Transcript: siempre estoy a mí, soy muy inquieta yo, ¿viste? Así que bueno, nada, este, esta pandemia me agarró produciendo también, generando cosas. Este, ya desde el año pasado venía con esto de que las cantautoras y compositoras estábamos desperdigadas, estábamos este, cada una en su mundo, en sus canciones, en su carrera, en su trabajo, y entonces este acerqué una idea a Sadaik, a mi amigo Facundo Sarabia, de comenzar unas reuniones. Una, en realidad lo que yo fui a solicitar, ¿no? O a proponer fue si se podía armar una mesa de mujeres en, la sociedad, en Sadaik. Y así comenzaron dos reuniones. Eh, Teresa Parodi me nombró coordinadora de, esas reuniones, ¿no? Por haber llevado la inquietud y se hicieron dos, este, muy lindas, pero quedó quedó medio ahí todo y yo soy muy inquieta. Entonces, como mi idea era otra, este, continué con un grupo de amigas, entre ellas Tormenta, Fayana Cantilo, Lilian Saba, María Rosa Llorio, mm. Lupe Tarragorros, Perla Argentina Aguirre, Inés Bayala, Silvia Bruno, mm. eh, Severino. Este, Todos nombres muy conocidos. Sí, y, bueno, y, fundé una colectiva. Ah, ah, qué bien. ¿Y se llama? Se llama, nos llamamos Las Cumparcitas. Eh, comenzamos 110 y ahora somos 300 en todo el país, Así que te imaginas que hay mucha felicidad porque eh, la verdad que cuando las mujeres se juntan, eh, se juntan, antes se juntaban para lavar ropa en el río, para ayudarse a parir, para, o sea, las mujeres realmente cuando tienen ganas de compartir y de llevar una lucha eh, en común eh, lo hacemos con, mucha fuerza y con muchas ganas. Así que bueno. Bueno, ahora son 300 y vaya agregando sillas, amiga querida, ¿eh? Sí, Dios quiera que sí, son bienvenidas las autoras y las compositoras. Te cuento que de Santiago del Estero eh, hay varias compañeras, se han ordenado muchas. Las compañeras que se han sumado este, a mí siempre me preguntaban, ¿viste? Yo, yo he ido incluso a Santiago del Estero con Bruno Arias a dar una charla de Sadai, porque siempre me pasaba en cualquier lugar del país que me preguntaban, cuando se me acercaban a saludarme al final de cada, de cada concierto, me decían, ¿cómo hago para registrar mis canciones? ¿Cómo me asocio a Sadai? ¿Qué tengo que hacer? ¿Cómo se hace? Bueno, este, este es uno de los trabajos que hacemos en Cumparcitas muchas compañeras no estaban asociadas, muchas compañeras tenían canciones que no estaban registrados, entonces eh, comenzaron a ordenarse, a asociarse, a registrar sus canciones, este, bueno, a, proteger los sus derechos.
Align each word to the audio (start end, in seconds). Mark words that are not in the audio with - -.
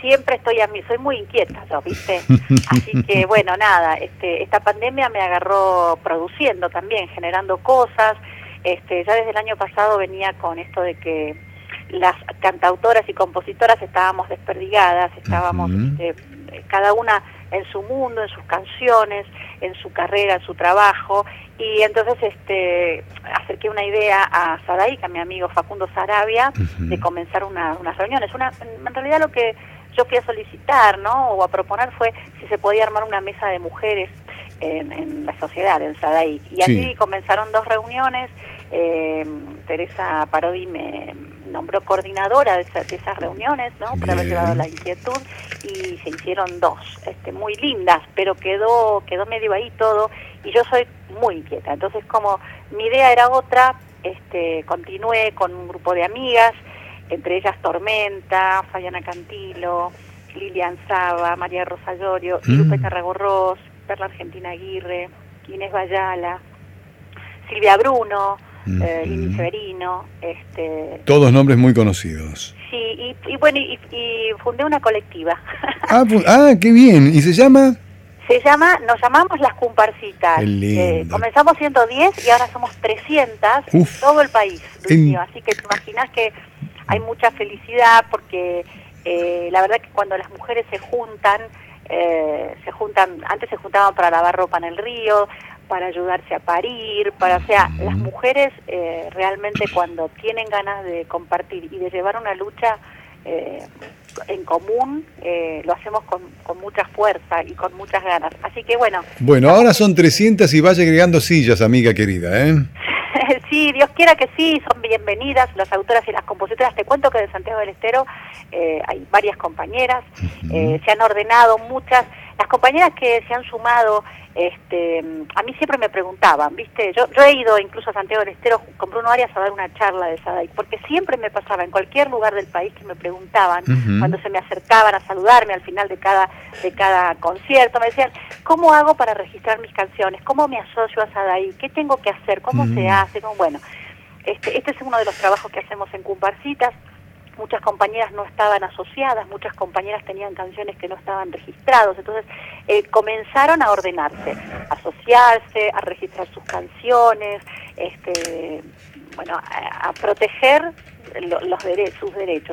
siempre 0.00 0.36
estoy 0.36 0.60
a 0.60 0.66
mí, 0.66 0.82
soy 0.86 0.98
muy 0.98 1.16
inquieta 1.18 1.64
yo, 1.70 1.80
¿viste? 1.82 2.20
Así 2.70 3.02
que 3.04 3.26
bueno, 3.28 3.56
nada, 3.56 3.94
este, 3.94 4.42
esta 4.42 4.60
pandemia 4.60 5.08
me 5.08 5.20
agarró 5.20 5.98
produciendo 6.02 6.68
también, 6.70 7.08
generando 7.08 7.58
cosas. 7.58 8.16
Este, 8.64 9.04
ya 9.04 9.14
desde 9.14 9.30
el 9.30 9.36
año 9.36 9.56
pasado 9.56 9.98
venía 9.98 10.34
con 10.34 10.58
esto 10.58 10.82
de 10.82 10.94
que 10.96 11.50
las 11.90 12.14
cantautoras 12.40 13.08
y 13.08 13.14
compositoras 13.14 13.80
estábamos 13.82 14.28
desperdigadas, 14.28 15.10
estábamos 15.16 15.70
este, 15.70 16.14
cada 16.68 16.92
una 16.92 17.22
en 17.50 17.64
su 17.72 17.82
mundo, 17.82 18.22
en 18.22 18.28
sus 18.28 18.44
canciones, 18.44 19.26
en 19.60 19.74
su 19.74 19.92
carrera, 19.92 20.34
en 20.34 20.42
su 20.42 20.54
trabajo, 20.54 21.26
y 21.58 21.82
entonces 21.82 22.14
este 22.22 23.04
acerqué 23.34 23.68
una 23.68 23.84
idea 23.84 24.22
a 24.24 24.58
Sadaik, 24.66 25.02
a 25.02 25.08
mi 25.08 25.18
amigo 25.18 25.48
Facundo 25.48 25.88
Sarabia, 25.94 26.52
de 26.78 27.00
comenzar 27.00 27.44
unas 27.44 27.96
reuniones. 27.98 28.32
Una, 28.34 28.52
en 28.60 28.94
realidad 28.94 29.20
lo 29.20 29.28
que 29.30 29.54
yo 29.96 30.04
fui 30.04 30.18
a 30.18 30.24
solicitar, 30.24 30.98
¿no? 30.98 31.30
O 31.30 31.42
a 31.44 31.48
proponer 31.48 31.90
fue 31.92 32.12
si 32.40 32.46
se 32.46 32.58
podía 32.58 32.84
armar 32.84 33.04
una 33.04 33.20
mesa 33.20 33.48
de 33.48 33.58
mujeres 33.58 34.10
en, 34.60 35.26
la 35.26 35.38
sociedad, 35.38 35.80
en 35.82 35.98
Sadaik. 36.00 36.42
Y 36.52 36.62
así 36.62 36.94
comenzaron 36.96 37.50
dos 37.52 37.64
reuniones. 37.66 38.30
Eh, 38.70 39.26
Teresa 39.66 40.26
Parodi 40.30 40.66
me 40.66 41.14
nombró 41.50 41.80
coordinadora 41.80 42.56
de, 42.56 42.62
esas 42.62 43.16
reuniones, 43.18 43.72
¿no? 43.80 43.92
Por 43.98 44.10
haber 44.10 44.26
llevado 44.26 44.54
la 44.54 44.68
inquietud 44.68 45.20
y 45.64 45.98
se 45.98 46.10
hicieron 46.10 46.60
dos, 46.60 46.78
este, 47.06 47.32
muy 47.32 47.54
lindas, 47.54 48.00
pero 48.14 48.34
quedó 48.34 49.02
quedó 49.06 49.26
medio 49.26 49.52
ahí 49.52 49.70
todo 49.76 50.10
y 50.44 50.52
yo 50.52 50.62
soy 50.64 50.86
muy 51.20 51.36
inquieta. 51.36 51.72
Entonces, 51.72 52.04
como 52.06 52.38
mi 52.70 52.84
idea 52.84 53.12
era 53.12 53.28
otra, 53.28 53.74
este, 54.02 54.64
continué 54.66 55.32
con 55.34 55.54
un 55.54 55.68
grupo 55.68 55.92
de 55.92 56.04
amigas, 56.04 56.52
entre 57.10 57.38
ellas 57.38 57.56
Tormenta, 57.62 58.64
Fayana 58.72 59.02
Cantilo, 59.02 59.92
Lilian 60.34 60.76
Saba, 60.86 61.36
María 61.36 61.64
Rosa 61.64 61.94
Llorio, 61.94 62.40
mm. 62.46 62.52
Lupe 62.52 62.78
Tarragorros, 62.78 63.58
Perla 63.86 64.06
Argentina 64.06 64.50
Aguirre, 64.50 65.08
Inés 65.48 65.72
Bayala, 65.72 66.38
Silvia 67.48 67.76
Bruno, 67.76 68.36
mm. 68.66 68.82
eh, 68.82 69.30
Severino. 69.36 70.04
Este, 70.20 71.00
Todos 71.04 71.32
nombres 71.32 71.58
muy 71.58 71.74
conocidos. 71.74 72.54
Sí, 72.70 73.16
y, 73.26 73.36
bueno, 73.36 73.58
y, 73.58 73.78
fundé 74.42 74.64
una 74.64 74.80
colectiva. 74.80 75.40
Ah, 75.92 76.04
ah, 76.28 76.52
qué 76.60 76.70
bien. 76.70 77.08
¿Y 77.12 77.20
se 77.20 77.32
llama? 77.32 77.74
Se 78.28 78.40
llama, 78.44 78.78
nos 78.86 79.00
llamamos 79.02 79.40
Las 79.40 79.54
Cumparcitas. 79.54 80.40
Eh, 80.40 81.04
comenzamos 81.10 81.58
110 81.58 82.24
y 82.24 82.30
ahora 82.30 82.46
somos 82.52 82.70
300 82.76 83.50
en 83.72 83.86
todo 84.00 84.20
el 84.20 84.28
país, 84.28 84.62
Así 84.84 85.42
que 85.42 85.52
te 85.52 85.64
imaginas 85.64 86.08
que 86.10 86.32
hay 86.90 87.00
mucha 87.00 87.30
felicidad 87.30 88.04
porque 88.10 88.64
eh, 89.04 89.48
la 89.50 89.62
verdad 89.62 89.80
que 89.80 89.88
cuando 89.90 90.16
las 90.18 90.28
mujeres 90.30 90.66
se 90.70 90.78
juntan, 90.78 91.40
eh, 91.88 92.54
se 92.64 92.70
juntan, 92.70 93.22
antes 93.26 93.48
se 93.48 93.56
juntaban 93.56 93.94
para 93.94 94.10
lavar 94.10 94.36
ropa 94.36 94.58
en 94.58 94.64
el 94.64 94.76
río, 94.76 95.28
para 95.68 95.86
ayudarse 95.86 96.34
a 96.34 96.40
parir, 96.40 97.12
para, 97.12 97.36
o 97.36 97.46
sea, 97.46 97.70
las 97.78 97.96
mujeres 97.96 98.52
realmente 99.12 99.66
cuando 99.72 100.08
tienen 100.20 100.46
ganas 100.48 100.84
de 100.84 101.04
compartir 101.04 101.72
y 101.72 101.78
de 101.78 101.90
llevar 101.90 102.16
una 102.16 102.34
lucha 102.34 102.78
eh, 103.24 103.58
en 104.28 104.44
común 104.44 105.04
eh, 105.22 105.62
lo 105.64 105.74
hacemos 105.74 106.02
con, 106.04 106.20
mucha 106.60 106.84
fuerza 106.86 107.42
y 107.46 107.52
con 107.52 107.74
muchas 107.74 108.02
ganas. 108.02 108.32
Así 108.42 108.64
que 108.64 108.76
bueno. 108.76 109.02
Bueno, 109.20 109.50
ahora 109.50 109.72
son 109.72 109.94
300 109.94 110.52
y 110.52 110.60
vaya 110.60 110.82
agregando 110.82 111.20
sillas, 111.20 111.60
amiga 111.60 111.94
querida, 111.94 112.46
¿eh? 112.46 112.54
Sí, 113.50 113.72
Dios 113.72 113.90
quiera 113.90 114.14
que 114.14 114.30
sí, 114.36 114.62
son 114.70 114.80
bienvenidas 114.80 115.54
las 115.56 115.70
autoras 115.72 116.06
y 116.08 116.12
las 116.12 116.22
compositoras. 116.22 116.74
Te 116.74 116.84
cuento 116.84 117.10
que 117.10 117.18
de 117.18 117.30
Santiago 117.30 117.60
del 117.60 117.70
Estero 117.70 118.06
eh, 118.52 118.80
hay 118.86 119.06
varias 119.10 119.36
compañeras, 119.36 120.04
se 120.48 120.90
han 120.90 121.02
ordenado 121.02 121.58
muchas. 121.58 122.06
Las 122.38 122.48
compañeras 122.48 122.92
que 122.94 123.22
se 123.28 123.34
han 123.34 123.44
sumado 123.44 124.02
este, 124.34 125.00
a 125.34 125.42
mí 125.42 125.52
siempre 125.54 125.76
me 125.76 125.88
preguntaban, 125.88 126.54
¿viste? 126.54 126.92
Yo, 126.96 127.10
yo 127.10 127.22
he 127.22 127.32
ido 127.32 127.58
incluso 127.58 127.90
a 127.90 127.92
Santiago 127.92 128.24
del 128.24 128.34
Estero 128.34 128.62
con 128.76 128.88
Bruno 128.90 129.10
Arias 129.10 129.30
a 129.34 129.40
dar 129.40 129.50
una 129.50 129.72
charla 129.74 130.06
de 130.06 130.18
Sadai, 130.18 130.48
porque 130.54 130.78
siempre 130.86 131.16
me 131.16 131.30
pasaba 131.30 131.64
en 131.64 131.70
cualquier 131.72 132.08
lugar 132.08 132.34
del 132.34 132.46
país 132.46 132.72
que 132.74 132.84
me 132.84 132.94
preguntaban, 132.94 133.64
cuando 133.98 134.20
se 134.20 134.30
me 134.30 134.38
acercaban 134.38 134.94
a 134.94 135.00
saludarme 135.00 135.54
al 135.54 135.62
final 135.62 135.88
de 135.88 135.96
cada, 135.96 136.30
de 136.62 136.72
cada 136.72 137.14
concierto, 137.16 137.80
me 137.80 137.86
decían, 137.86 138.12
¿cómo 138.50 138.72
hago 138.72 138.94
para 138.94 139.14
registrar 139.14 139.60
mis 139.60 139.72
canciones? 139.72 140.20
¿Cómo 140.24 140.48
me 140.48 140.58
asocio 140.58 141.00
a 141.00 141.12
Sadai? 141.12 141.52
¿Qué 141.52 141.68
tengo 141.68 141.98
que 141.98 142.10
hacer? 142.10 142.42
¿Cómo 142.42 142.66
se 142.74 142.88
hace? 142.88 143.22
Bueno, 143.36 143.60
este, 144.24 144.58
este 144.58 144.72
es 144.72 144.82
uno 144.82 144.98
de 144.98 145.04
los 145.04 145.14
trabajos 145.14 145.52
que 145.52 145.60
hacemos 145.60 145.88
en 145.94 146.02
Cumparcitas 146.02 146.74
muchas 147.38 147.62
compañeras 147.62 148.12
no 148.12 148.24
estaban 148.24 148.62
asociadas, 148.64 149.26
muchas 149.28 149.54
compañeras 149.54 150.04
tenían 150.04 150.34
canciones 150.34 150.76
que 150.76 150.88
no 150.88 150.96
estaban 150.96 151.32
registrados, 151.32 151.96
entonces 151.96 152.26
eh, 152.68 152.82
comenzaron 152.90 153.62
a 153.62 153.70
ordenarse, 153.70 154.32
a 154.68 154.74
asociarse, 154.74 155.70
a 155.72 155.80
registrar 155.80 156.28
sus 156.34 156.44
canciones, 156.44 157.42
este, 157.76 158.62
bueno, 159.16 159.38
a, 159.38 159.92
proteger 159.94 160.72
los 161.22 161.62
sus 161.98 162.14
derechos. 162.14 162.48